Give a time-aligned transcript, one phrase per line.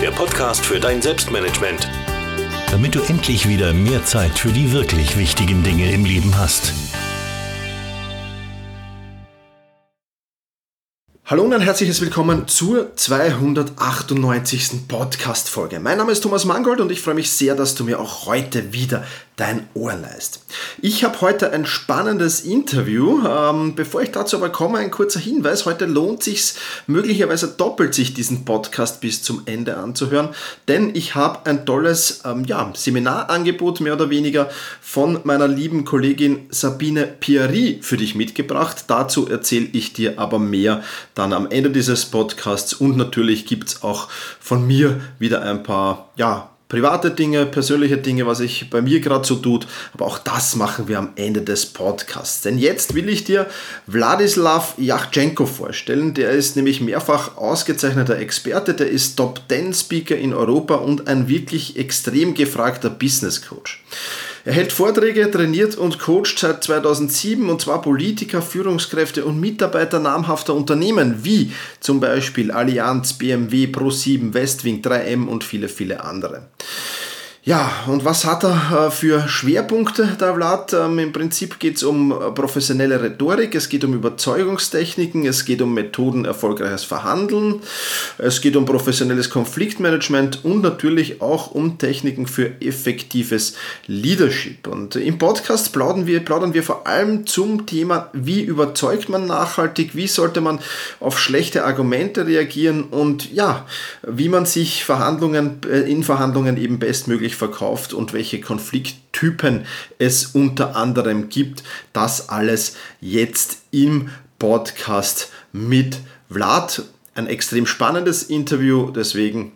[0.00, 1.88] der Podcast für dein Selbstmanagement.
[2.70, 6.72] Damit du endlich wieder mehr Zeit für die wirklich wichtigen Dinge im Leben hast.
[11.30, 14.88] Hallo und ein herzliches Willkommen zur 298.
[14.88, 15.78] Podcast-Folge.
[15.78, 18.72] Mein Name ist Thomas Mangold und ich freue mich sehr, dass du mir auch heute
[18.72, 19.04] wieder
[19.38, 20.42] dein Ohr leist.
[20.82, 23.24] Ich habe heute ein spannendes Interview.
[23.26, 25.64] Ähm, bevor ich dazu aber komme, ein kurzer Hinweis.
[25.64, 26.54] Heute lohnt sich
[26.86, 30.30] möglicherweise doppelt sich diesen Podcast bis zum Ende anzuhören,
[30.66, 34.50] denn ich habe ein tolles ähm, ja, Seminarangebot mehr oder weniger
[34.80, 38.84] von meiner lieben Kollegin Sabine Pieri für dich mitgebracht.
[38.88, 40.82] Dazu erzähle ich dir aber mehr
[41.18, 44.08] dann am Ende dieses Podcasts und natürlich gibt es auch
[44.38, 49.26] von mir wieder ein paar ja, private Dinge, persönliche Dinge, was ich bei mir gerade
[49.26, 52.42] so tut, aber auch das machen wir am Ende des Podcasts.
[52.42, 53.46] Denn jetzt will ich dir
[53.86, 56.14] Wladislav Yachtschenko vorstellen.
[56.14, 61.28] Der ist nämlich mehrfach ausgezeichneter Experte, der ist Top 10 Speaker in Europa und ein
[61.28, 63.82] wirklich extrem gefragter Business Coach.
[64.48, 70.54] Er hält Vorträge, trainiert und coacht seit 2007 und zwar Politiker, Führungskräfte und Mitarbeiter namhafter
[70.54, 76.48] Unternehmen wie zum Beispiel Allianz, BMW, Pro7, Westwing, 3M und viele, viele andere.
[77.48, 80.74] Ja, und was hat er äh, für Schwerpunkte, der Vlad?
[80.74, 85.62] Ähm, Im Prinzip geht es um äh, professionelle Rhetorik, es geht um Überzeugungstechniken, es geht
[85.62, 87.62] um Methoden erfolgreiches Verhandeln,
[88.18, 93.54] es geht um professionelles Konfliktmanagement und natürlich auch um Techniken für effektives
[93.86, 94.66] Leadership.
[94.66, 99.96] Und im Podcast plaudern wir, plaudern wir vor allem zum Thema, wie überzeugt man nachhaltig,
[99.96, 100.58] wie sollte man
[101.00, 103.64] auf schlechte Argumente reagieren und ja,
[104.06, 109.64] wie man sich Verhandlungen, äh, in Verhandlungen eben bestmöglich verkauft und welche Konflikttypen
[109.98, 111.62] es unter anderem gibt.
[111.92, 116.00] Das alles jetzt im Podcast mit
[116.30, 116.82] Vlad.
[117.14, 119.52] Ein extrem spannendes Interview, deswegen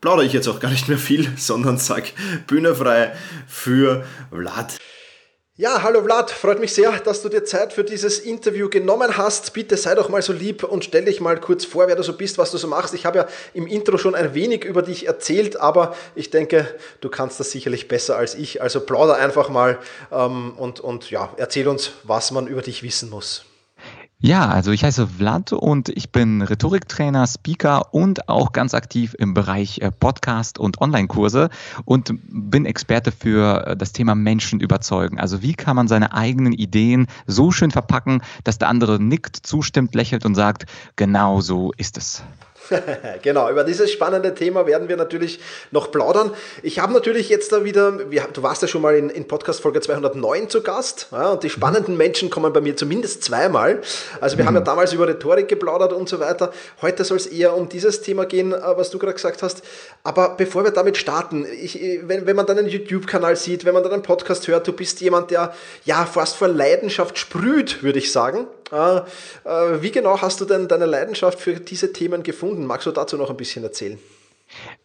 [0.00, 2.12] plaudere ich jetzt auch gar nicht mehr viel, sondern sag
[2.46, 3.12] Bühne frei
[3.48, 4.76] für Vlad.
[5.60, 9.52] Ja, hallo Vlad, freut mich sehr, dass du dir Zeit für dieses Interview genommen hast.
[9.52, 12.14] Bitte sei doch mal so lieb und stell dich mal kurz vor, wer du so
[12.14, 12.94] bist, was du so machst.
[12.94, 16.66] Ich habe ja im Intro schon ein wenig über dich erzählt, aber ich denke,
[17.02, 18.62] du kannst das sicherlich besser als ich.
[18.62, 19.78] Also plauder einfach mal
[20.10, 23.44] ähm, und, und ja, erzähl uns, was man über dich wissen muss.
[24.22, 29.32] Ja, also ich heiße Vlad und ich bin Rhetoriktrainer, Speaker und auch ganz aktiv im
[29.32, 31.48] Bereich äh, Podcast und Online-Kurse
[31.86, 35.18] und bin Experte für äh, das Thema Menschen überzeugen.
[35.18, 39.94] Also wie kann man seine eigenen Ideen so schön verpacken, dass der andere nickt, zustimmt,
[39.94, 42.22] lächelt und sagt, genau so ist es.
[43.22, 45.40] genau, über dieses spannende Thema werden wir natürlich
[45.70, 46.32] noch plaudern.
[46.62, 49.80] Ich habe natürlich jetzt da wieder, du warst ja schon mal in, in Podcast Folge
[49.80, 53.80] 209 zu Gast ja, und die spannenden Menschen kommen bei mir zumindest zweimal.
[54.20, 54.48] Also wir mhm.
[54.48, 56.52] haben ja damals über Rhetorik geplaudert und so weiter.
[56.82, 59.62] Heute soll es eher um dieses Thema gehen, äh, was du gerade gesagt hast.
[60.02, 63.82] Aber bevor wir damit starten, ich, wenn, wenn man dann einen YouTube-Kanal sieht, wenn man
[63.82, 65.52] dann einen Podcast hört, du bist jemand, der
[65.84, 68.46] ja fast vor Leidenschaft sprüht, würde ich sagen.
[68.72, 68.98] Äh,
[69.44, 72.59] äh, wie genau hast du denn deine Leidenschaft für diese Themen gefunden?
[72.66, 73.98] Magst du dazu noch ein bisschen erzählen?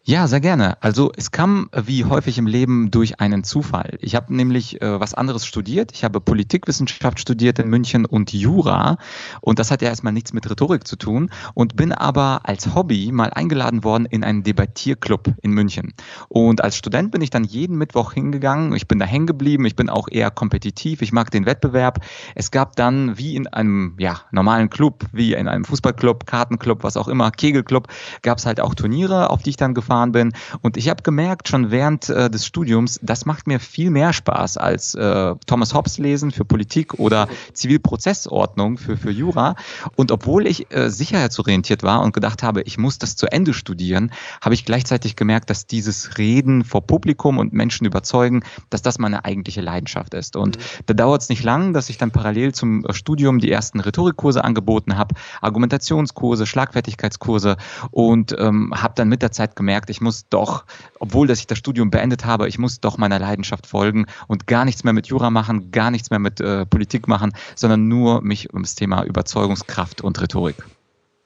[0.08, 0.80] Ja, sehr gerne.
[0.84, 3.98] Also es kam wie häufig im Leben durch einen Zufall.
[4.00, 5.90] Ich habe nämlich äh, was anderes studiert.
[5.94, 8.98] Ich habe Politikwissenschaft studiert in München und Jura.
[9.40, 11.30] Und das hat ja erstmal nichts mit Rhetorik zu tun.
[11.54, 15.92] Und bin aber als Hobby mal eingeladen worden in einen Debattierclub in München.
[16.28, 18.76] Und als Student bin ich dann jeden Mittwoch hingegangen.
[18.76, 19.64] Ich bin da hängen geblieben.
[19.64, 21.02] Ich bin auch eher kompetitiv.
[21.02, 21.98] Ich mag den Wettbewerb.
[22.36, 26.96] Es gab dann wie in einem ja, normalen Club, wie in einem Fußballclub, Kartenclub, was
[26.96, 27.88] auch immer, Kegelclub,
[28.22, 30.32] gab es halt auch Turniere, auf die ich dann gefahren gefahren bin.
[30.62, 34.56] Und ich habe gemerkt, schon während äh, des Studiums, das macht mir viel mehr Spaß
[34.58, 39.56] als äh, Thomas Hobbes lesen für Politik oder Zivilprozessordnung für, für Jura.
[39.96, 44.12] Und obwohl ich äh, sicherheitsorientiert war und gedacht habe, ich muss das zu Ende studieren,
[44.40, 49.24] habe ich gleichzeitig gemerkt, dass dieses Reden vor Publikum und Menschen überzeugen, dass das meine
[49.24, 50.36] eigentliche Leidenschaft ist.
[50.36, 50.62] Und mhm.
[50.86, 54.44] da dauert es nicht lang, dass ich dann parallel zum äh, Studium die ersten Rhetorikkurse
[54.44, 57.56] angeboten habe, Argumentationskurse, Schlagfertigkeitskurse
[57.90, 60.64] und ähm, habe dann mit der Zeit gemerkt, gemerkt, ich muss doch,
[60.98, 64.64] obwohl dass ich das Studium beendet habe, ich muss doch meiner Leidenschaft folgen und gar
[64.64, 68.52] nichts mehr mit Jura machen, gar nichts mehr mit äh, Politik machen, sondern nur mich
[68.52, 70.56] um das Thema Überzeugungskraft und Rhetorik.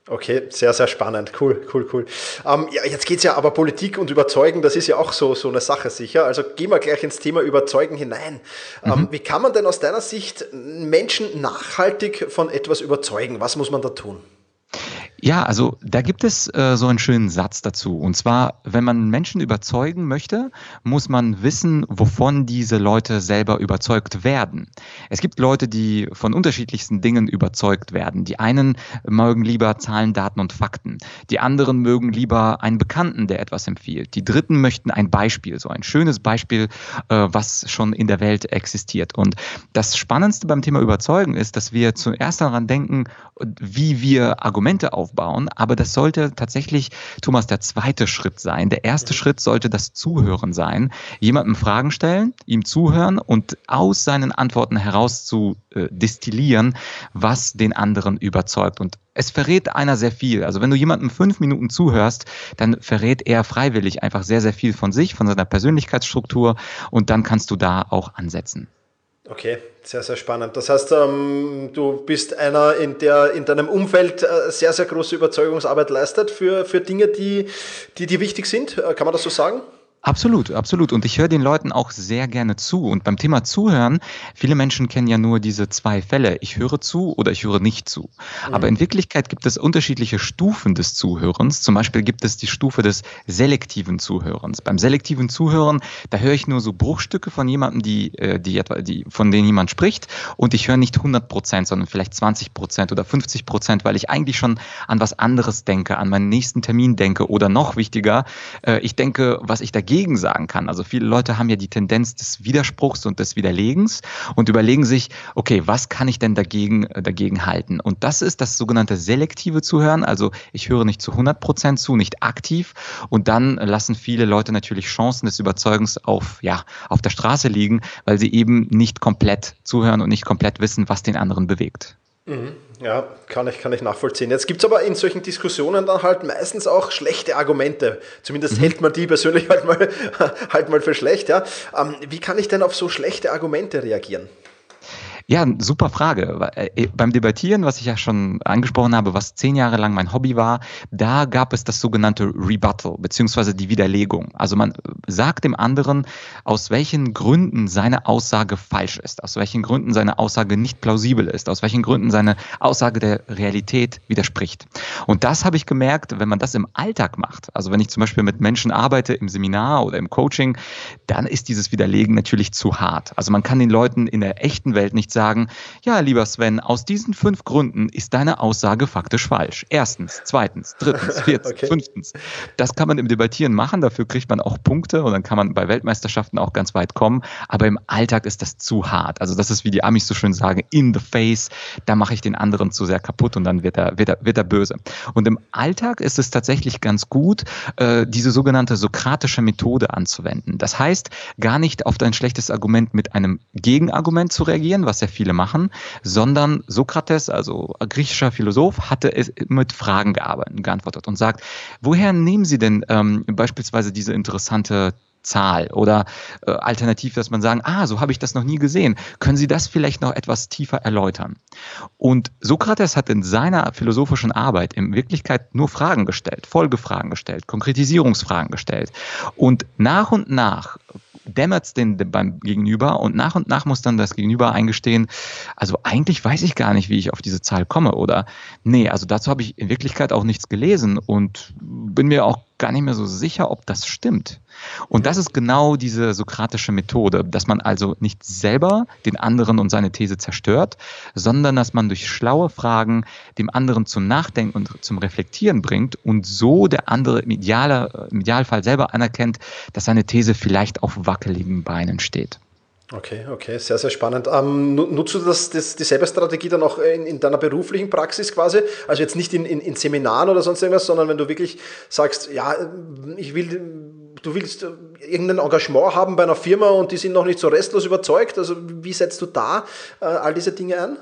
[0.08, 1.32] Okay, sehr, sehr spannend.
[1.40, 2.04] Cool, cool, cool.
[2.44, 5.36] Ähm, ja, jetzt geht es ja aber Politik und Überzeugen, das ist ja auch so,
[5.36, 6.24] so eine Sache sicher.
[6.24, 8.40] Also gehen wir gleich ins Thema Überzeugen hinein.
[8.82, 9.08] Ähm, mhm.
[9.12, 13.38] wie kann man denn aus deiner Sicht Menschen nachhaltig von etwas überzeugen?
[13.38, 14.20] Was muss man da tun?
[15.22, 17.98] Ja, also da gibt es äh, so einen schönen Satz dazu.
[17.98, 20.50] Und zwar, wenn man Menschen überzeugen möchte,
[20.82, 24.70] muss man wissen, wovon diese Leute selber überzeugt werden.
[25.10, 28.24] Es gibt Leute, die von unterschiedlichsten Dingen überzeugt werden.
[28.24, 30.98] Die einen mögen lieber Zahlen, Daten und Fakten.
[31.28, 34.14] Die anderen mögen lieber einen Bekannten, der etwas empfiehlt.
[34.14, 36.68] Die dritten möchten ein Beispiel, so ein schönes Beispiel,
[37.08, 39.18] äh, was schon in der Welt existiert.
[39.18, 39.34] Und
[39.74, 43.04] das Spannendste beim Thema Überzeugen ist, dass wir zuerst daran denken,
[43.60, 45.48] wie wir Argumente auf aufbauen.
[45.54, 46.90] Aber das sollte tatsächlich,
[47.22, 48.70] Thomas, der zweite Schritt sein.
[48.70, 50.92] Der erste Schritt sollte das Zuhören sein.
[51.18, 56.76] Jemandem Fragen stellen, ihm zuhören und aus seinen Antworten heraus zu äh, destillieren,
[57.12, 58.80] was den anderen überzeugt.
[58.80, 60.44] Und es verrät einer sehr viel.
[60.44, 62.26] Also wenn du jemandem fünf Minuten zuhörst,
[62.56, 66.56] dann verrät er freiwillig einfach sehr, sehr viel von sich, von seiner Persönlichkeitsstruktur
[66.90, 68.68] und dann kannst du da auch ansetzen.
[69.30, 70.56] Okay, sehr, sehr spannend.
[70.56, 75.14] Das heißt, ähm, du bist einer, in der in deinem Umfeld äh, sehr, sehr große
[75.14, 77.46] Überzeugungsarbeit leistet für, für Dinge, die,
[77.96, 78.76] die wichtig sind.
[78.78, 79.62] Äh, kann man das so sagen?
[80.02, 80.94] Absolut, absolut.
[80.94, 82.86] Und ich höre den Leuten auch sehr gerne zu.
[82.86, 84.00] Und beim Thema Zuhören,
[84.34, 86.38] viele Menschen kennen ja nur diese zwei Fälle.
[86.40, 88.08] Ich höre zu oder ich höre nicht zu.
[88.48, 88.54] Mhm.
[88.54, 91.60] Aber in Wirklichkeit gibt es unterschiedliche Stufen des Zuhörens.
[91.60, 94.62] Zum Beispiel gibt es die Stufe des selektiven Zuhörens.
[94.62, 98.80] Beim selektiven Zuhören, da höre ich nur so Bruchstücke von jemandem, die, äh, die, etwa,
[98.80, 100.08] die, von denen jemand spricht.
[100.38, 104.08] Und ich höre nicht 100 Prozent, sondern vielleicht 20 Prozent oder 50 Prozent, weil ich
[104.08, 104.58] eigentlich schon
[104.88, 108.24] an was anderes denke, an meinen nächsten Termin denke oder noch wichtiger,
[108.62, 110.68] äh, ich denke, was ich dagegen dagegen sagen kann.
[110.68, 114.02] Also viele Leute haben ja die Tendenz des Widerspruchs und des Widerlegens
[114.36, 117.80] und überlegen sich, okay, was kann ich denn dagegen, äh, dagegen halten?
[117.80, 120.04] Und das ist das sogenannte selektive Zuhören.
[120.04, 122.74] Also ich höre nicht zu 100 Prozent zu, nicht aktiv.
[123.08, 127.80] Und dann lassen viele Leute natürlich Chancen des Überzeugens auf, ja, auf der Straße liegen,
[128.04, 131.96] weil sie eben nicht komplett zuhören und nicht komplett wissen, was den anderen bewegt.
[132.26, 132.56] Mhm.
[132.80, 134.30] Ja, kann ich, kann ich nachvollziehen.
[134.30, 138.00] Jetzt gibt es aber in solchen Diskussionen dann halt meistens auch schlechte Argumente.
[138.22, 138.60] Zumindest mhm.
[138.60, 139.88] hält man die persönlich halt mal,
[140.50, 141.28] halt mal für schlecht.
[141.28, 141.44] Ja.
[141.76, 144.28] Ähm, wie kann ich denn auf so schlechte Argumente reagieren?
[145.30, 146.50] Ja, super Frage.
[146.56, 150.34] Äh, beim Debattieren, was ich ja schon angesprochen habe, was zehn Jahre lang mein Hobby
[150.34, 150.58] war,
[150.90, 154.30] da gab es das sogenannte Rebuttal, beziehungsweise die Widerlegung.
[154.34, 154.72] Also man
[155.06, 156.04] sagt dem anderen,
[156.42, 161.48] aus welchen Gründen seine Aussage falsch ist, aus welchen Gründen seine Aussage nicht plausibel ist,
[161.48, 164.66] aus welchen Gründen seine Aussage der Realität widerspricht.
[165.06, 168.00] Und das habe ich gemerkt, wenn man das im Alltag macht, also wenn ich zum
[168.00, 170.58] Beispiel mit Menschen arbeite im Seminar oder im Coaching,
[171.06, 173.12] dann ist dieses Widerlegen natürlich zu hart.
[173.14, 175.48] Also man kann den Leuten in der echten Welt nicht sagen, sagen,
[175.84, 179.66] ja, lieber Sven, aus diesen fünf Gründen ist deine Aussage faktisch falsch.
[179.68, 181.66] Erstens, zweitens, drittens, viertens, okay.
[181.66, 182.14] fünftens.
[182.56, 185.52] Das kann man im Debattieren machen, dafür kriegt man auch Punkte und dann kann man
[185.52, 187.20] bei Weltmeisterschaften auch ganz weit kommen.
[187.48, 189.20] Aber im Alltag ist das zu hart.
[189.20, 191.50] Also das ist, wie die Amis so schön sagen, in the face.
[191.84, 194.38] Da mache ich den anderen zu sehr kaputt und dann wird er, wird er, wird
[194.38, 194.76] er böse.
[195.12, 197.42] Und im Alltag ist es tatsächlich ganz gut,
[197.76, 200.56] äh, diese sogenannte sokratische Methode anzuwenden.
[200.56, 205.09] Das heißt, gar nicht auf dein schlechtes Argument mit einem Gegenargument zu reagieren, was ja
[205.10, 205.70] viele machen,
[206.02, 211.42] sondern Sokrates, also griechischer Philosoph, hatte es mit Fragen geantwortet und sagt,
[211.80, 216.04] woher nehmen Sie denn ähm, beispielsweise diese interessante Zahl oder
[216.46, 218.96] äh, alternativ, dass man sagen, ah, so habe ich das noch nie gesehen.
[219.18, 221.36] Können Sie das vielleicht noch etwas tiefer erläutern?
[221.98, 228.50] Und Sokrates hat in seiner philosophischen Arbeit in Wirklichkeit nur Fragen gestellt, Folgefragen gestellt, Konkretisierungsfragen
[228.50, 228.92] gestellt.
[229.36, 230.78] Und nach und nach
[231.24, 235.08] dämmert es den beim Gegenüber und nach und nach muss dann das Gegenüber eingestehen,
[235.56, 238.26] also eigentlich weiß ich gar nicht, wie ich auf diese Zahl komme oder
[238.64, 242.72] nee, also dazu habe ich in Wirklichkeit auch nichts gelesen und bin mir auch gar
[242.72, 244.40] nicht mehr so sicher, ob das stimmt.
[244.88, 249.70] Und das ist genau diese sokratische Methode, dass man also nicht selber den anderen und
[249.70, 250.76] seine These zerstört,
[251.14, 253.04] sondern dass man durch schlaue Fragen
[253.38, 258.20] dem anderen zum Nachdenken und zum Reflektieren bringt und so der andere im, Idealer, im
[258.20, 259.38] Idealfall selber anerkennt,
[259.72, 262.38] dass seine These vielleicht auf wackeligen Beinen steht.
[262.92, 264.28] Okay, okay, sehr, sehr spannend.
[264.32, 268.58] Ähm, nutzt du das, das, dieselbe Strategie dann auch in, in, deiner beruflichen Praxis quasi?
[268.88, 272.32] Also jetzt nicht in, in, in, Seminaren oder sonst irgendwas, sondern wenn du wirklich sagst,
[272.32, 272.56] ja,
[273.16, 273.60] ich will,
[274.22, 274.66] du willst
[275.00, 278.38] irgendein Engagement haben bei einer Firma und die sind noch nicht so restlos überzeugt.
[278.38, 279.64] Also wie setzt du da
[280.00, 280.98] äh, all diese Dinge an?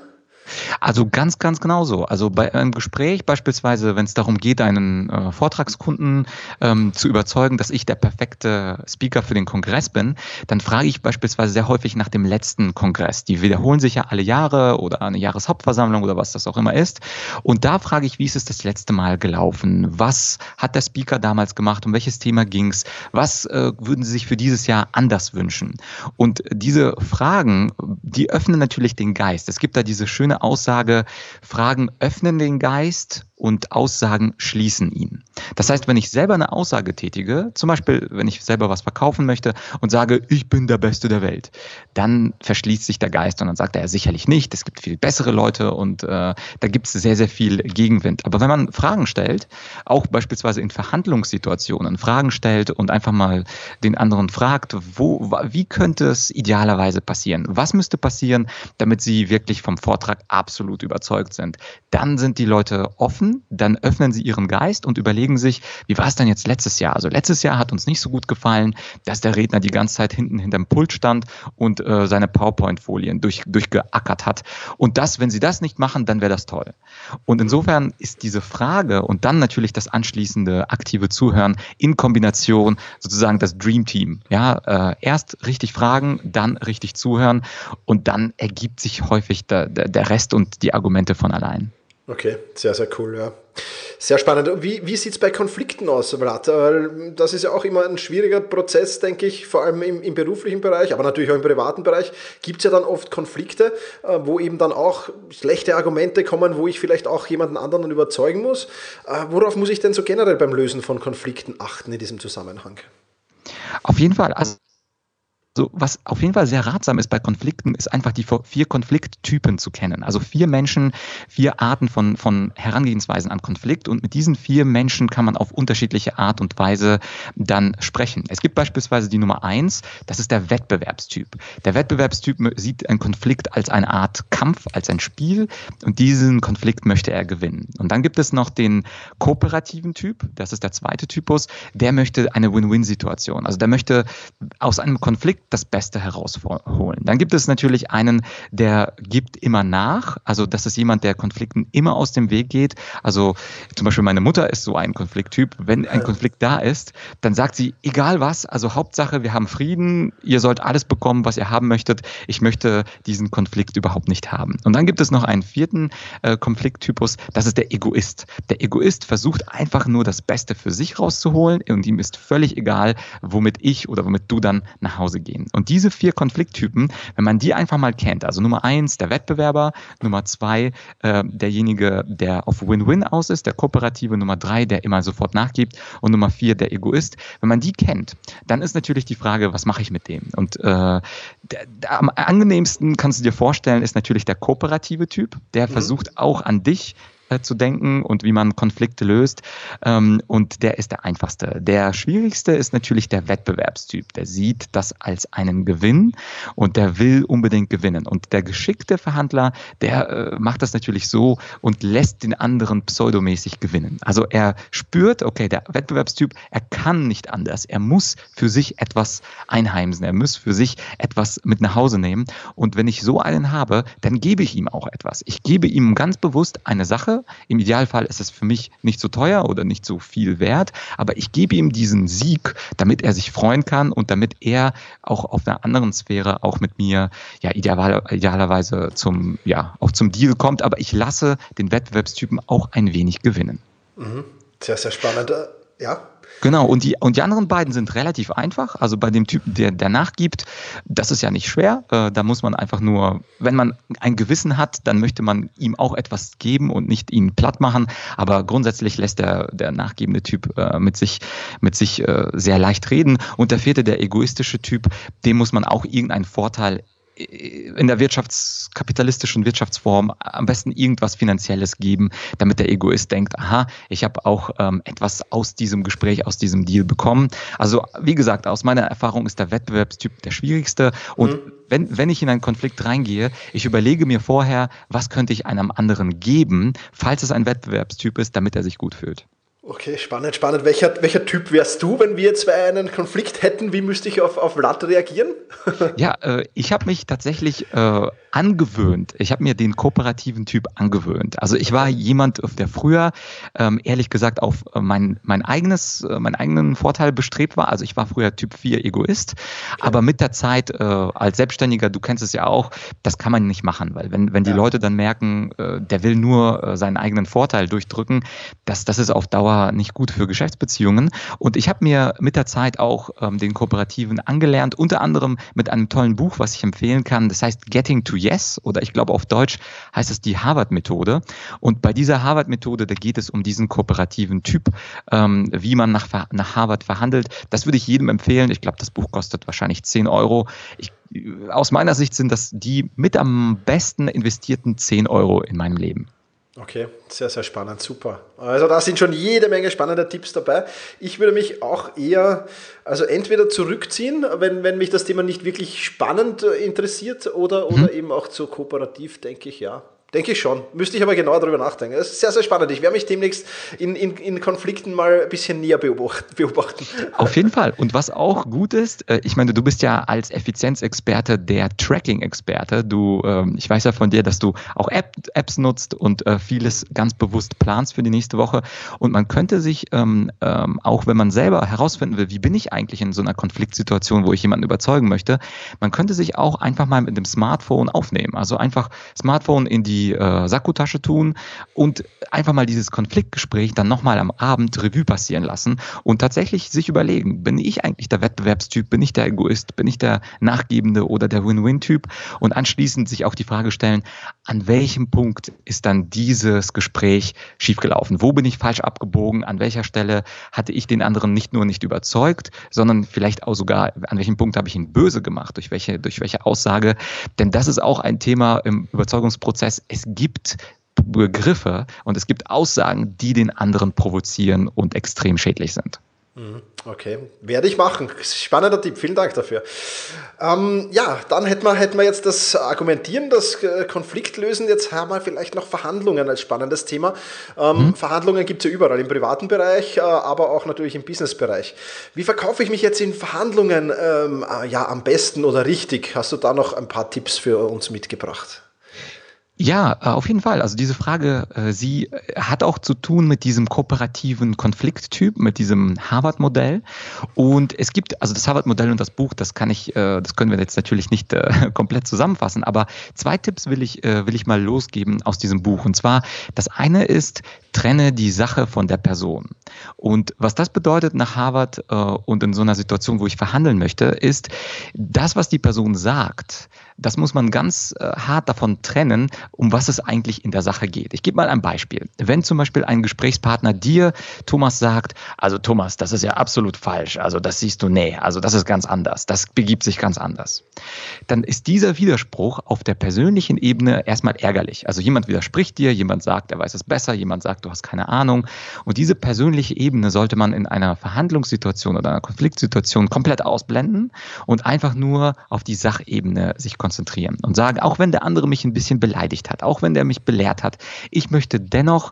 [0.79, 2.05] Also ganz, ganz genauso.
[2.05, 6.27] Also bei einem Gespräch beispielsweise, wenn es darum geht, einen äh, Vortragskunden
[6.61, 10.15] ähm, zu überzeugen, dass ich der perfekte Speaker für den Kongress bin,
[10.47, 13.23] dann frage ich beispielsweise sehr häufig nach dem letzten Kongress.
[13.25, 17.01] Die wiederholen sich ja alle Jahre oder eine Jahreshauptversammlung oder was das auch immer ist.
[17.43, 19.87] Und da frage ich, wie ist es das letzte Mal gelaufen?
[19.89, 21.85] Was hat der Speaker damals gemacht?
[21.85, 22.85] Um welches Thema ging es?
[23.11, 25.75] Was äh, würden Sie sich für dieses Jahr anders wünschen?
[26.17, 29.49] Und diese Fragen, die öffnen natürlich den Geist.
[29.49, 31.05] Es gibt da diese schöne Aussage,
[31.41, 35.23] Fragen öffnen den Geist und Aussagen schließen ihn.
[35.55, 39.25] Das heißt, wenn ich selber eine Aussage tätige, zum Beispiel, wenn ich selber was verkaufen
[39.25, 41.49] möchte und sage, ich bin der Beste der Welt,
[41.93, 45.31] dann verschließt sich der Geist und dann sagt er sicherlich nicht, es gibt viel bessere
[45.31, 48.25] Leute und äh, da gibt es sehr, sehr viel Gegenwind.
[48.25, 49.47] Aber wenn man Fragen stellt,
[49.85, 53.45] auch beispielsweise in Verhandlungssituationen Fragen stellt und einfach mal
[53.83, 57.45] den anderen fragt, wo, wie könnte es idealerweise passieren?
[57.47, 61.57] Was müsste passieren, damit sie wirklich vom Vortrag absolut überzeugt sind?
[61.89, 66.07] Dann sind die Leute offen dann öffnen sie ihren Geist und überlegen sich, wie war
[66.07, 66.95] es denn jetzt letztes Jahr?
[66.95, 70.13] Also letztes Jahr hat uns nicht so gut gefallen, dass der Redner die ganze Zeit
[70.13, 74.43] hinten hinterm Pult stand und äh, seine PowerPoint-Folien durch, durchgeackert hat.
[74.77, 76.73] Und das, wenn sie das nicht machen, dann wäre das toll.
[77.25, 83.39] Und insofern ist diese Frage und dann natürlich das anschließende aktive Zuhören in Kombination sozusagen
[83.39, 84.21] das Dream Team.
[84.29, 87.43] Ja, äh, erst richtig fragen, dann richtig zuhören
[87.85, 91.71] und dann ergibt sich häufig der, der, der Rest und die Argumente von allein.
[92.09, 93.31] Okay, sehr, sehr cool, ja.
[93.99, 94.63] Sehr spannend.
[94.63, 96.47] Wie, wie sieht es bei Konflikten aus, Vlad?
[97.15, 100.59] Das ist ja auch immer ein schwieriger Prozess, denke ich, vor allem im, im beruflichen
[100.59, 102.11] Bereich, aber natürlich auch im privaten Bereich.
[102.41, 106.67] Gibt es ja dann oft Konflikte, äh, wo eben dann auch schlechte Argumente kommen, wo
[106.67, 108.69] ich vielleicht auch jemanden anderen überzeugen muss.
[109.05, 112.79] Äh, worauf muss ich denn so generell beim Lösen von Konflikten achten in diesem Zusammenhang?
[113.83, 114.33] Auf jeden Fall.
[114.33, 114.55] Also
[115.59, 119.57] so, was auf jeden Fall sehr ratsam ist bei Konflikten, ist einfach die vier Konflikttypen
[119.57, 120.03] zu kennen.
[120.03, 120.93] Also vier Menschen,
[121.27, 125.51] vier Arten von, von Herangehensweisen an Konflikt und mit diesen vier Menschen kann man auf
[125.51, 127.01] unterschiedliche Art und Weise
[127.35, 128.23] dann sprechen.
[128.29, 131.27] Es gibt beispielsweise die Nummer eins, das ist der Wettbewerbstyp.
[131.65, 135.49] Der Wettbewerbstyp sieht einen Konflikt als eine Art Kampf, als ein Spiel
[135.83, 137.67] und diesen Konflikt möchte er gewinnen.
[137.79, 138.85] Und dann gibt es noch den
[139.17, 143.45] kooperativen Typ, das ist der zweite Typus, der möchte eine Win-Win-Situation.
[143.45, 144.05] Also der möchte
[144.59, 146.99] aus einem Konflikt das Beste herausholen.
[147.03, 150.17] Dann gibt es natürlich einen, der gibt immer nach.
[150.23, 152.75] Also das ist jemand, der Konflikten immer aus dem Weg geht.
[153.03, 153.35] Also
[153.75, 155.55] zum Beispiel meine Mutter ist so ein Konflikttyp.
[155.57, 160.13] Wenn ein Konflikt da ist, dann sagt sie, egal was, also Hauptsache, wir haben Frieden,
[160.23, 162.01] ihr sollt alles bekommen, was ihr haben möchtet.
[162.27, 164.57] Ich möchte diesen Konflikt überhaupt nicht haben.
[164.65, 165.89] Und dann gibt es noch einen vierten
[166.21, 168.25] äh, Konflikttypus, das ist der Egoist.
[168.49, 172.95] Der Egoist versucht einfach nur das Beste für sich rauszuholen und ihm ist völlig egal,
[173.21, 175.47] womit ich oder womit du dann nach Hause gehst gehen.
[175.53, 179.71] Und diese vier Konflikttypen, wenn man die einfach mal kennt, also Nummer eins, der Wettbewerber,
[180.01, 185.01] Nummer zwei, äh, derjenige, der auf Win-Win aus ist, der Kooperative, Nummer drei, der immer
[185.01, 187.17] sofort nachgibt und Nummer vier, der Egoist.
[187.39, 188.15] Wenn man die kennt,
[188.47, 190.23] dann ist natürlich die Frage, was mache ich mit dem?
[190.35, 191.01] Und äh, der,
[191.67, 195.73] der, am angenehmsten kannst du dir vorstellen, ist natürlich der kooperative Typ, der mhm.
[195.73, 196.95] versucht auch an dich
[197.29, 199.41] äh, zu denken und wie man Konflikte löst.
[199.83, 201.59] Ähm, und der ist der einfachste.
[201.61, 204.13] Der schwierigste ist natürlich der Wettbewerbstyp.
[204.13, 206.13] Der sieht das als einen Gewinn
[206.55, 208.07] und der will unbedingt gewinnen.
[208.07, 213.59] Und der geschickte Verhandler, der äh, macht das natürlich so und lässt den anderen pseudomäßig
[213.59, 213.97] gewinnen.
[214.01, 217.65] Also er spürt, okay, der Wettbewerbstyp, er kann nicht anders.
[217.65, 220.03] Er muss für sich etwas einheimsen.
[220.03, 222.25] Er muss für sich etwas mit nach Hause nehmen.
[222.55, 225.21] Und wenn ich so einen habe, dann gebe ich ihm auch etwas.
[225.25, 229.07] Ich gebe ihm ganz bewusst eine Sache, im Idealfall ist es für mich nicht so
[229.07, 233.31] teuer oder nicht so viel wert, aber ich gebe ihm diesen Sieg, damit er sich
[233.31, 237.09] freuen kann und damit er auch auf einer anderen Sphäre auch mit mir
[237.41, 242.71] ja ideal, idealerweise zum ja auch zum Deal kommt, aber ich lasse den Wettbewerbstypen auch
[242.71, 243.59] ein wenig gewinnen.
[243.95, 244.25] Mhm.
[244.61, 245.31] Sehr, sehr spannend.
[245.79, 246.09] Ja.
[246.41, 248.75] Genau, und die, und die anderen beiden sind relativ einfach.
[248.75, 250.45] Also bei dem Typen, der, der nachgibt,
[250.85, 251.83] das ist ja nicht schwer.
[251.91, 255.75] Äh, da muss man einfach nur, wenn man ein Gewissen hat, dann möchte man ihm
[255.75, 257.87] auch etwas geben und nicht ihn platt machen.
[258.15, 261.19] Aber grundsätzlich lässt der, der nachgebende Typ äh, mit sich,
[261.59, 263.17] mit sich äh, sehr leicht reden.
[263.35, 264.87] Und der vierte, der egoistische Typ,
[265.25, 266.83] dem muss man auch irgendeinen Vorteil
[267.19, 274.03] in der wirtschaftskapitalistischen Wirtschaftsform am besten irgendwas Finanzielles geben, damit der Egoist denkt, aha, ich
[274.03, 277.27] habe auch ähm, etwas aus diesem Gespräch, aus diesem Deal bekommen.
[277.57, 281.51] Also wie gesagt, aus meiner Erfahrung ist der Wettbewerbstyp der schwierigste und mhm.
[281.67, 285.71] wenn, wenn ich in einen Konflikt reingehe, ich überlege mir vorher, was könnte ich einem
[285.71, 289.27] anderen geben, falls es ein Wettbewerbstyp ist, damit er sich gut fühlt.
[289.61, 290.63] Okay, spannend, spannend.
[290.63, 293.73] Welcher, welcher Typ wärst du, wenn wir zwei einen Konflikt hätten?
[293.73, 295.33] Wie müsste ich auf, auf Vlad reagieren?
[295.97, 299.15] ja, äh, ich habe mich tatsächlich äh, angewöhnt.
[299.17, 301.41] Ich habe mir den kooperativen Typ angewöhnt.
[301.41, 303.11] Also ich war jemand, der früher
[303.53, 307.67] ähm, ehrlich gesagt auf äh, mein, mein eigenes, äh, meinen eigenen Vorteil bestrebt war.
[307.67, 309.33] Also ich war früher Typ 4 Egoist.
[309.73, 309.81] Okay.
[309.81, 312.71] Aber mit der Zeit äh, als Selbstständiger, du kennst es ja auch,
[313.03, 314.55] das kann man nicht machen, weil wenn, wenn die ja.
[314.55, 318.23] Leute dann merken, äh, der will nur äh, seinen eigenen Vorteil durchdrücken,
[318.63, 321.09] das, das ist auf Dauer nicht gut für Geschäftsbeziehungen.
[321.37, 325.69] Und ich habe mir mit der Zeit auch ähm, den Kooperativen angelernt, unter anderem mit
[325.69, 327.29] einem tollen Buch, was ich empfehlen kann.
[327.29, 329.59] Das heißt Getting to Yes oder ich glaube auf Deutsch
[329.95, 331.21] heißt es die Harvard-Methode.
[331.59, 334.69] Und bei dieser Harvard-Methode, da geht es um diesen kooperativen Typ,
[335.11, 337.27] ähm, wie man nach, nach Harvard verhandelt.
[337.49, 338.51] Das würde ich jedem empfehlen.
[338.51, 340.47] Ich glaube, das Buch kostet wahrscheinlich 10 Euro.
[340.77, 340.91] Ich
[341.49, 346.07] aus meiner Sicht sind das die mit am besten investierten 10 Euro in meinem Leben.
[346.61, 348.19] Okay, sehr, sehr spannend, super.
[348.37, 350.65] Also da sind schon jede Menge spannender Tipps dabei.
[350.99, 352.47] Ich würde mich auch eher,
[352.83, 357.83] also entweder zurückziehen, wenn, wenn mich das Thema nicht wirklich spannend äh, interessiert oder, oder
[357.83, 357.89] mhm.
[357.89, 359.83] eben auch zu kooperativ, denke ich, ja.
[360.13, 360.63] Denke ich schon.
[360.73, 361.95] Müsste ich aber genauer darüber nachdenken.
[361.95, 362.71] Das ist sehr, sehr spannend.
[362.71, 363.45] Ich werde mich demnächst
[363.77, 366.87] in, in, in Konflikten mal ein bisschen näher beobachten.
[367.15, 367.75] Auf jeden Fall.
[367.77, 372.83] Und was auch gut ist, äh, ich meine, du bist ja als Effizienzexperte der Tracking-Experte.
[372.83, 376.39] Du, ähm, ich weiß ja von dir, dass du auch App, Apps nutzt und äh,
[376.39, 378.63] vieles ganz bewusst planst für die nächste Woche.
[378.97, 382.73] Und man könnte sich, ähm, ähm, auch wenn man selber herausfinden will, wie bin ich
[382.73, 385.37] eigentlich in so einer Konfliktsituation, wo ich jemanden überzeugen möchte,
[385.79, 388.33] man könnte sich auch einfach mal mit dem Smartphone aufnehmen.
[388.33, 391.35] Also einfach Smartphone in die die äh, Sakkotasche tun
[391.73, 396.87] und einfach mal dieses Konfliktgespräch dann nochmal am Abend Revue passieren lassen und tatsächlich sich
[396.87, 401.27] überlegen, bin ich eigentlich der Wettbewerbstyp, bin ich der Egoist, bin ich der Nachgebende oder
[401.27, 402.07] der Win-Win-Typ
[402.39, 404.03] und anschließend sich auch die Frage stellen,
[404.45, 408.21] an welchem Punkt ist dann dieses Gespräch schiefgelaufen?
[408.21, 409.43] Wo bin ich falsch abgebogen?
[409.43, 413.93] An welcher Stelle hatte ich den anderen nicht nur nicht überzeugt, sondern vielleicht auch sogar,
[414.07, 415.57] an welchem Punkt habe ich ihn böse gemacht?
[415.57, 416.95] Durch welche, durch welche Aussage?
[417.37, 420.57] Denn das ist auch ein Thema im Überzeugungsprozess es gibt
[421.03, 425.99] Begriffe und es gibt Aussagen, die den anderen provozieren und extrem schädlich sind.
[426.35, 426.61] Mhm.
[426.85, 428.09] Okay, werde ich machen.
[428.21, 429.61] Spannender Tipp, vielen Dank dafür.
[430.39, 434.69] Ähm, ja, dann hätten wir, hätten wir jetzt das Argumentieren, das äh, Konfliktlösen.
[434.69, 437.13] Jetzt haben wir vielleicht noch Verhandlungen als spannendes Thema.
[437.57, 437.95] Ähm, mhm.
[437.95, 441.75] Verhandlungen gibt es ja überall, im privaten Bereich, äh, aber auch natürlich im Businessbereich.
[442.15, 446.15] Wie verkaufe ich mich jetzt in Verhandlungen ähm, äh, ja, am besten oder richtig?
[446.15, 448.61] Hast du da noch ein paar Tipps für uns mitgebracht?
[449.61, 450.61] Ja, äh, auf jeden Fall.
[450.61, 455.57] Also diese Frage, äh, sie äh, hat auch zu tun mit diesem kooperativen Konflikttyp, mit
[455.57, 456.81] diesem Harvard-Modell.
[457.35, 460.59] Und es gibt, also das Harvard-Modell und das Buch, das kann ich, das können wir
[460.59, 461.35] jetzt natürlich nicht
[461.73, 465.85] komplett zusammenfassen, aber zwei Tipps will ich, will ich mal losgeben aus diesem Buch.
[465.85, 466.21] Und zwar,
[466.55, 467.41] das eine ist,
[467.73, 469.49] trenne die Sache von der Person.
[469.97, 474.05] Und was das bedeutet nach Harvard und in so einer Situation, wo ich verhandeln möchte,
[474.05, 474.49] ist,
[474.93, 479.99] das, was die Person sagt, das muss man ganz hart davon trennen, um was es
[479.99, 481.13] eigentlich in der Sache geht.
[481.13, 482.09] Ich gebe mal ein Beispiel.
[482.17, 484.13] Wenn zum Beispiel ein Gesprächspartner dir,
[484.45, 488.39] Thomas, sagt, also Thomas, das ist ja absolut falsch, also das siehst du, nee, also
[488.39, 490.63] das ist ganz anders, das begibt sich ganz anders,
[491.27, 494.87] dann ist dieser Widerspruch auf der persönlichen Ebene erstmal ärgerlich.
[494.87, 498.09] Also jemand widerspricht dir, jemand sagt, er weiß es besser, jemand sagt, du hast keine
[498.09, 498.47] Ahnung.
[498.85, 504.11] Und diese persönliche Ebene sollte man in einer Verhandlungssituation oder einer Konfliktsituation komplett ausblenden
[504.45, 508.65] und einfach nur auf die Sachebene sich konzentrieren und sagen, auch wenn der andere mich
[508.65, 510.77] ein bisschen beleidigt hat, auch wenn der mich belehrt hat,
[511.11, 512.11] ich möchte dennoch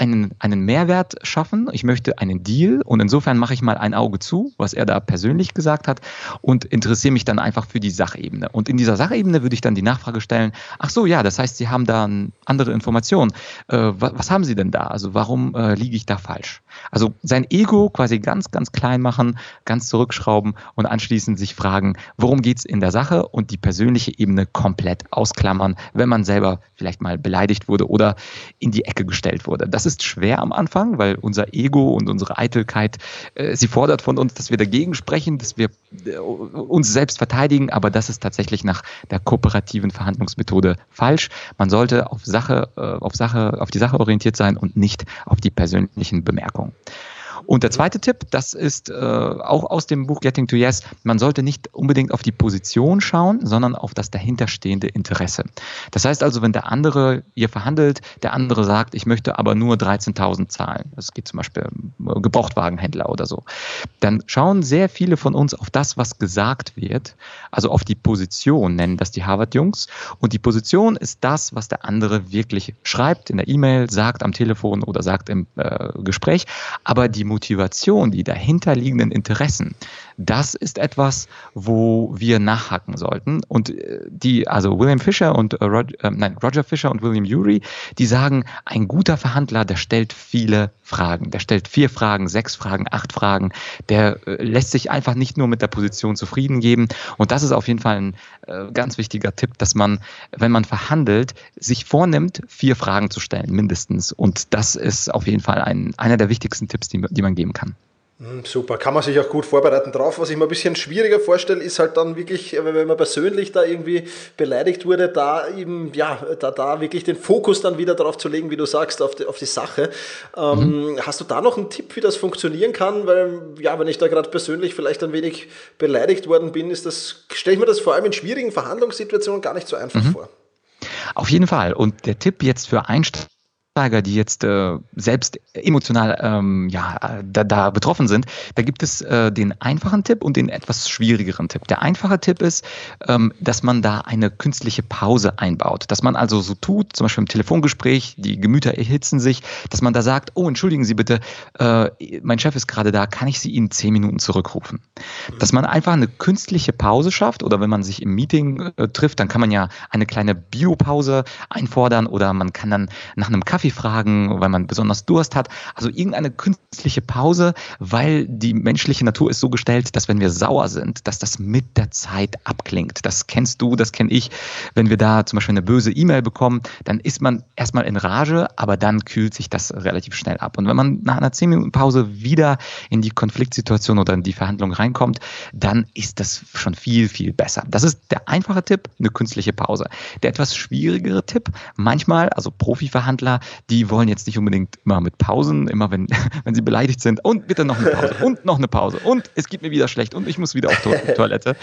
[0.00, 4.18] einen, einen Mehrwert schaffen, ich möchte einen Deal und insofern mache ich mal ein Auge
[4.18, 6.00] zu, was er da persönlich gesagt hat
[6.40, 8.48] und interessiere mich dann einfach für die Sachebene.
[8.48, 11.58] Und in dieser Sachebene würde ich dann die Nachfrage stellen, ach so, ja, das heißt,
[11.58, 12.08] Sie haben da
[12.46, 13.32] andere Informationen.
[13.68, 14.86] Äh, was, was, haben Sie denn da?
[14.86, 16.62] Also warum äh, liege ich da falsch?
[16.90, 22.40] Also sein Ego quasi ganz, ganz klein machen, ganz zurückschrauben und anschließend sich fragen, worum
[22.40, 27.02] geht es in der Sache und die persönliche Ebene komplett ausklammern, wenn man selber vielleicht
[27.02, 28.16] mal beleidigt wurde oder
[28.58, 29.68] in die Ecke gestellt wurde.
[29.68, 32.98] Das ist schwer am Anfang, weil unser Ego und unsere Eitelkeit,
[33.34, 35.70] äh, sie fordert von uns, dass wir dagegen sprechen, dass wir
[36.04, 41.28] äh, uns selbst verteidigen, aber das ist tatsächlich nach der kooperativen Verhandlungsmethode falsch.
[41.58, 45.40] Man sollte auf Sache, äh, auf Sache, auf die Sache orientiert sein und nicht auf
[45.40, 46.72] die persönlichen Bemerkungen.
[47.46, 51.18] Und der zweite Tipp, das ist äh, auch aus dem Buch Getting to Yes, man
[51.18, 55.44] sollte nicht unbedingt auf die Position schauen, sondern auf das dahinterstehende Interesse.
[55.90, 59.76] Das heißt also, wenn der andere ihr verhandelt, der andere sagt, ich möchte aber nur
[59.76, 61.66] 13.000 zahlen, das geht zum Beispiel
[61.98, 63.44] um Gebrauchtwagenhändler oder so,
[64.00, 67.16] dann schauen sehr viele von uns auf das, was gesagt wird,
[67.50, 69.88] also auf die Position, nennen das die Harvard-Jungs.
[70.18, 74.32] Und die Position ist das, was der andere wirklich schreibt in der E-Mail, sagt am
[74.32, 76.46] Telefon oder sagt im äh, Gespräch.
[76.84, 79.74] Aber die Motivation, die dahinterliegenden Interessen,
[80.20, 83.40] das ist etwas, wo wir nachhaken sollten.
[83.48, 87.24] Und äh, die, also William Fisher und äh, Roger, äh, nein, Roger Fisher und William
[87.24, 87.62] Urey,
[87.98, 91.30] die sagen, ein guter Verhandler, der stellt viele Fragen.
[91.30, 93.52] Der stellt vier Fragen, sechs Fragen, acht Fragen.
[93.88, 96.88] Der äh, lässt sich einfach nicht nur mit der Position zufrieden geben.
[97.16, 100.00] Und das ist auf jeden Fall ein äh, ganz wichtiger Tipp, dass man,
[100.36, 104.12] wenn man verhandelt, sich vornimmt, vier Fragen zu stellen, mindestens.
[104.12, 107.54] Und das ist auf jeden Fall ein, einer der wichtigsten Tipps, die, die man geben
[107.54, 107.74] kann.
[108.20, 110.18] Hm, super, kann man sich auch gut vorbereiten drauf.
[110.18, 113.50] Was ich mir ein bisschen schwieriger vorstelle, ist halt dann wirklich, äh, wenn man persönlich
[113.50, 118.18] da irgendwie beleidigt wurde, da eben, ja, da, da wirklich den Fokus dann wieder darauf
[118.18, 119.88] zu legen, wie du sagst, auf die, auf die Sache.
[120.36, 121.00] Ähm, mhm.
[121.00, 123.06] Hast du da noch einen Tipp, wie das funktionieren kann?
[123.06, 127.24] Weil, ja, wenn ich da gerade persönlich vielleicht ein wenig beleidigt worden bin, ist das,
[127.32, 130.12] stelle ich mir das vor allem in schwierigen Verhandlungssituationen gar nicht so einfach mhm.
[130.12, 130.28] vor.
[131.14, 131.72] Auf jeden Fall.
[131.72, 133.28] Und der Tipp jetzt für Einsteiger,
[133.76, 139.00] Einsteiger, die jetzt äh, selbst emotional ähm, ja, da, da betroffen sind, da gibt es
[139.00, 141.68] äh, den einfachen Tipp und den etwas schwierigeren Tipp.
[141.68, 142.64] Der einfache Tipp ist,
[143.06, 145.84] ähm, dass man da eine künstliche Pause einbaut.
[145.86, 149.92] Dass man also so tut, zum Beispiel im Telefongespräch, die Gemüter erhitzen sich, dass man
[149.92, 151.20] da sagt, oh, entschuldigen Sie bitte,
[151.58, 151.90] äh,
[152.22, 154.80] mein Chef ist gerade da, kann ich Sie in zehn Minuten zurückrufen?
[155.38, 159.20] Dass man einfach eine künstliche Pause schafft oder wenn man sich im Meeting äh, trifft,
[159.20, 163.59] dann kann man ja eine kleine Biopause einfordern oder man kann dann nach einem Kaffee
[163.60, 165.48] Kaffee fragen, weil man besonders Durst hat.
[165.74, 170.68] Also irgendeine künstliche Pause, weil die menschliche Natur ist so gestellt, dass wenn wir sauer
[170.68, 173.00] sind, dass das mit der Zeit abklingt.
[173.04, 174.30] Das kennst du, das kenne ich.
[174.74, 178.48] Wenn wir da zum Beispiel eine böse E-Mail bekommen, dann ist man erstmal in Rage,
[178.56, 180.56] aber dann kühlt sich das relativ schnell ab.
[180.56, 182.56] Und wenn man nach einer 10 Minuten Pause wieder
[182.88, 185.20] in die Konfliktsituation oder in die Verhandlung reinkommt,
[185.52, 187.64] dann ist das schon viel, viel besser.
[187.68, 189.84] Das ist der einfache Tipp, eine künstliche Pause.
[190.22, 195.68] Der etwas schwierigere Tipp, manchmal, also Profiverhandler, die wollen jetzt nicht unbedingt immer mit Pausen,
[195.68, 196.06] immer wenn,
[196.44, 199.46] wenn sie beleidigt sind und bitte noch eine Pause und noch eine Pause und es
[199.46, 201.56] geht mir wieder schlecht und ich muss wieder auf die Toilette.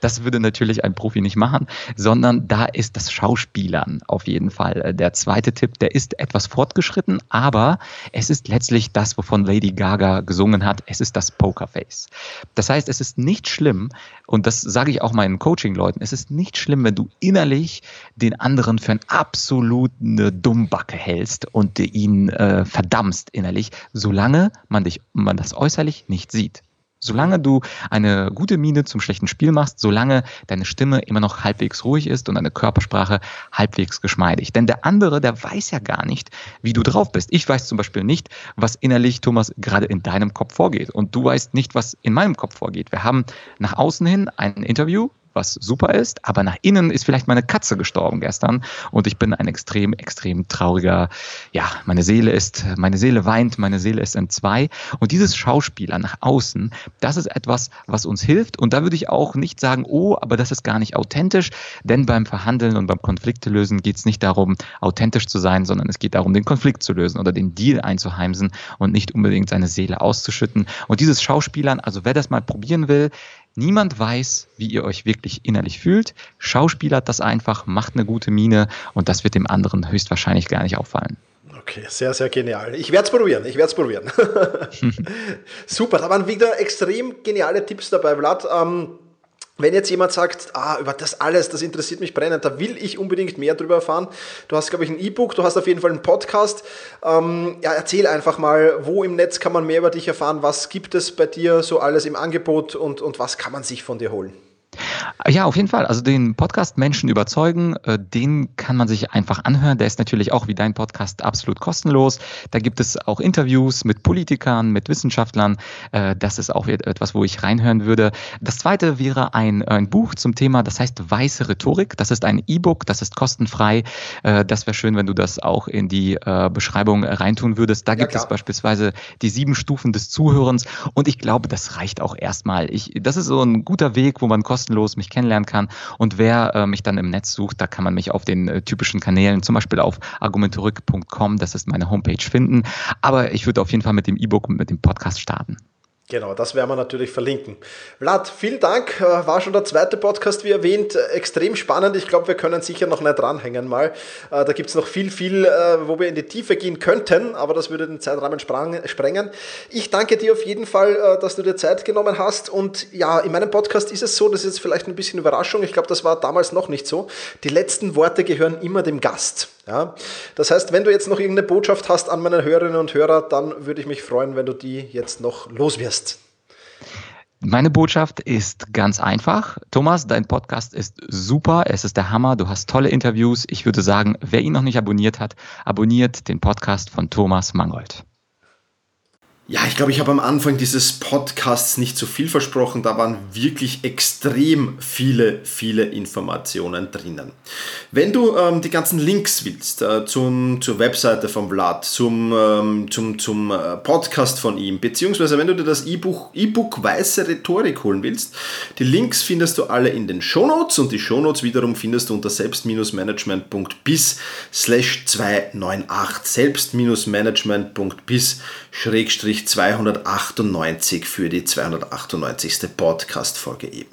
[0.00, 4.94] Das würde natürlich ein Profi nicht machen, sondern da ist das Schauspielern auf jeden Fall
[4.94, 5.78] der zweite Tipp.
[5.78, 7.78] Der ist etwas fortgeschritten, aber
[8.12, 10.82] es ist letztlich das, wovon Lady Gaga gesungen hat.
[10.86, 12.08] Es ist das Pokerface.
[12.54, 13.90] Das heißt, es ist nicht schlimm,
[14.26, 17.82] und das sage ich auch meinen Coaching-Leuten, es ist nicht schlimm, wenn du innerlich
[18.16, 25.00] den anderen für eine absolute Dummbacke hältst und ihn äh, verdammst innerlich, solange man dich,
[25.12, 26.62] man das äußerlich nicht sieht.
[27.04, 31.84] Solange du eine gute Miene zum schlechten Spiel machst, solange deine Stimme immer noch halbwegs
[31.84, 33.20] ruhig ist und deine Körpersprache
[33.52, 34.52] halbwegs geschmeidig.
[34.54, 36.30] Denn der andere, der weiß ja gar nicht,
[36.62, 37.28] wie du drauf bist.
[37.30, 40.88] Ich weiß zum Beispiel nicht, was innerlich, Thomas, gerade in deinem Kopf vorgeht.
[40.88, 42.90] Und du weißt nicht, was in meinem Kopf vorgeht.
[42.90, 43.26] Wir haben
[43.58, 47.76] nach außen hin ein Interview, was super ist, aber nach innen ist vielleicht meine Katze
[47.76, 51.08] gestorben gestern und ich bin ein extrem, extrem trauriger,
[51.52, 54.68] ja, meine Seele ist, meine Seele weint, meine Seele ist in zwei.
[54.98, 56.70] Und dieses Schauspieler nach außen,
[57.00, 58.58] das ist etwas, was uns hilft.
[58.58, 61.50] Und da würde ich auch nicht sagen, oh, aber das ist gar nicht authentisch,
[61.82, 65.88] denn beim Verhandeln und beim Konflikte lösen geht es nicht darum, authentisch zu sein, sondern
[65.88, 69.66] es geht darum, den Konflikt zu lösen oder den Deal einzuheimsen und nicht unbedingt seine
[69.66, 70.66] Seele auszuschütten.
[70.88, 73.10] Und dieses Schauspielern, also wer das mal probieren will,
[73.56, 76.14] Niemand weiß, wie ihr euch wirklich innerlich fühlt.
[76.38, 80.76] Schauspielert das einfach, macht eine gute Miene und das wird dem anderen höchstwahrscheinlich gar nicht
[80.76, 81.16] auffallen.
[81.60, 82.74] Okay, sehr, sehr genial.
[82.74, 84.10] Ich werde es probieren, ich werde es probieren.
[85.66, 88.46] Super, da waren wieder extrem geniale Tipps dabei, Vlad.
[88.52, 88.98] Ähm,
[89.56, 92.98] wenn jetzt jemand sagt, ah, über das alles, das interessiert mich brennend, da will ich
[92.98, 94.08] unbedingt mehr darüber erfahren.
[94.48, 96.64] Du hast, glaube ich, ein E-Book, du hast auf jeden Fall einen Podcast.
[97.04, 100.42] Ähm, ja, erzähl einfach mal, wo im Netz kann man mehr über dich erfahren?
[100.42, 103.84] Was gibt es bei dir so alles im Angebot und, und was kann man sich
[103.84, 104.32] von dir holen?
[105.26, 105.86] Ja, auf jeden Fall.
[105.86, 109.78] Also den Podcast Menschen überzeugen, äh, den kann man sich einfach anhören.
[109.78, 112.18] Der ist natürlich auch wie dein Podcast absolut kostenlos.
[112.50, 115.56] Da gibt es auch Interviews mit Politikern, mit Wissenschaftlern.
[115.92, 118.12] Äh, das ist auch etwas, wo ich reinhören würde.
[118.40, 121.96] Das zweite wäre ein, ein Buch zum Thema, das heißt Weiße Rhetorik.
[121.96, 123.82] Das ist ein E-Book, das ist kostenfrei.
[124.22, 126.18] Äh, das wäre schön, wenn du das auch in die
[126.52, 127.88] Beschreibung reintun würdest.
[127.88, 130.64] Da gibt ja, es beispielsweise die sieben Stufen des Zuhörens.
[130.94, 132.72] Und ich glaube, das reicht auch erstmal.
[132.72, 134.63] Ich, das ist so ein guter Weg, wo man kostenlos
[134.96, 135.68] mich kennenlernen kann.
[135.98, 138.62] Und wer äh, mich dann im Netz sucht, da kann man mich auf den äh,
[138.62, 142.62] typischen Kanälen, zum Beispiel auf argumentorück.com, das ist meine Homepage, finden.
[143.00, 145.56] Aber ich würde auf jeden Fall mit dem E-Book und mit dem Podcast starten.
[146.10, 147.56] Genau, das werden wir natürlich verlinken.
[147.96, 149.00] Vlad, vielen Dank.
[149.00, 150.94] Äh, war schon der zweite Podcast, wie erwähnt.
[150.94, 151.96] Äh, extrem spannend.
[151.96, 153.94] Ich glaube, wir können sicher noch nicht dranhängen mal.
[154.30, 155.44] Äh, da gibt es noch viel, viel,
[155.86, 159.30] wo wir in die Tiefe gehen könnten, aber das würde den Zeitrahmen sprengen.
[159.70, 162.50] Ich danke dir auf jeden Fall, dass du dir Zeit genommen hast.
[162.50, 165.62] Und ja, in meinem Podcast ist es so, das ist jetzt vielleicht ein bisschen Überraschung.
[165.62, 167.08] Ich glaube, das war damals noch nicht so.
[167.44, 169.48] Die letzten Worte gehören immer dem Gast.
[169.66, 169.94] Ja?
[170.34, 173.66] Das heißt, wenn du jetzt noch irgendeine Botschaft hast an meine Hörerinnen und Hörer, dann
[173.66, 176.18] würde ich mich freuen, wenn du die jetzt noch loswirst.
[177.40, 179.58] Meine Botschaft ist ganz einfach.
[179.70, 181.64] Thomas, dein Podcast ist super.
[181.66, 182.36] Es ist der Hammer.
[182.36, 183.44] Du hast tolle Interviews.
[183.48, 188.04] Ich würde sagen, wer ihn noch nicht abonniert hat, abonniert den Podcast von Thomas Mangold.
[189.46, 192.82] Ja, ich glaube, ich habe am Anfang dieses Podcasts nicht zu viel versprochen.
[192.82, 197.30] Da waren wirklich extrem viele, viele Informationen drinnen.
[197.92, 202.90] Wenn du ähm, die ganzen Links willst äh, zum, zur Webseite von Vlad, zum, ähm,
[202.90, 207.84] zum, zum äh, Podcast von ihm, beziehungsweise wenn du dir das E-Book e Weiße Rhetorik
[207.84, 208.34] holen willst,
[208.78, 212.30] die Links findest du alle in den Shownotes und die Shownotes wiederum findest du unter
[212.30, 222.76] selbst-management.bis slash 298 selbst-management.bis schrägstrich 298 für die 298.
[222.76, 223.90] Podcast-Folge eben.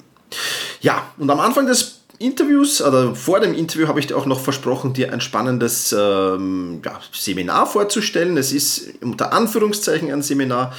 [0.80, 4.40] Ja, und am Anfang des Interviews oder vor dem Interview habe ich dir auch noch
[4.40, 8.36] versprochen, dir ein spannendes ähm, ja, Seminar vorzustellen.
[8.36, 10.72] Es ist unter Anführungszeichen ein Seminar.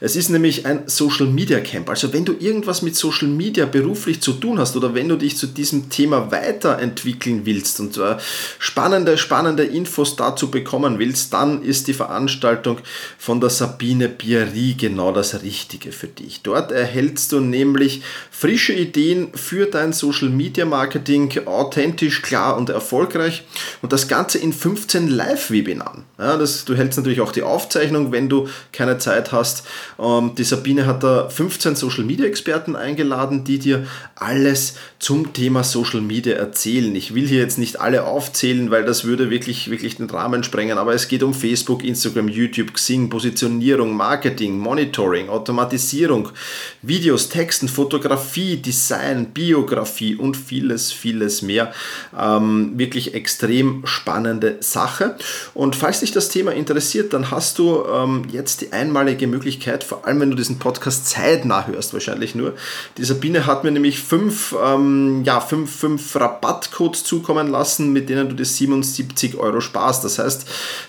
[0.00, 1.88] Es ist nämlich ein Social Media Camp.
[1.88, 5.38] Also wenn du irgendwas mit Social Media beruflich zu tun hast oder wenn du dich
[5.38, 8.16] zu diesem Thema weiterentwickeln willst und äh,
[8.58, 12.78] spannende, spannende Infos dazu bekommen willst, dann ist die Veranstaltung
[13.18, 16.42] von der Sabine Bieri genau das Richtige für dich.
[16.42, 22.68] Dort erhältst du nämlich frische Ideen für dein Social Media Marketing Marketing authentisch, klar und
[22.68, 23.44] erfolgreich
[23.80, 26.02] und das Ganze in 15 Live-Webinaren.
[26.18, 29.64] Ja, du hältst natürlich auch die Aufzeichnung, wenn du keine Zeit hast.
[30.00, 36.34] Ähm, die Sabine hat da 15 Social-Media-Experten eingeladen, die dir alles zum Thema Social Media
[36.34, 36.94] erzählen.
[36.96, 40.76] Ich will hier jetzt nicht alle aufzählen, weil das würde wirklich, wirklich den Rahmen sprengen,
[40.76, 46.30] aber es geht um Facebook, Instagram, YouTube, Xing, Positionierung, Marketing, Monitoring, Automatisierung,
[46.82, 51.72] Videos, Texten, Fotografie, Design, Biografie und vieles vieles, vieles mehr.
[52.18, 55.16] Ähm, wirklich extrem spannende Sache.
[55.54, 60.06] Und falls dich das Thema interessiert, dann hast du ähm, jetzt die einmalige Möglichkeit, vor
[60.06, 62.54] allem wenn du diesen Podcast zeitnah hörst, wahrscheinlich nur.
[62.96, 68.28] Die Sabine hat mir nämlich fünf, ähm, ja, fünf, fünf Rabattcodes zukommen lassen, mit denen
[68.28, 70.04] du die 77 Euro sparst.
[70.04, 70.46] Das heißt,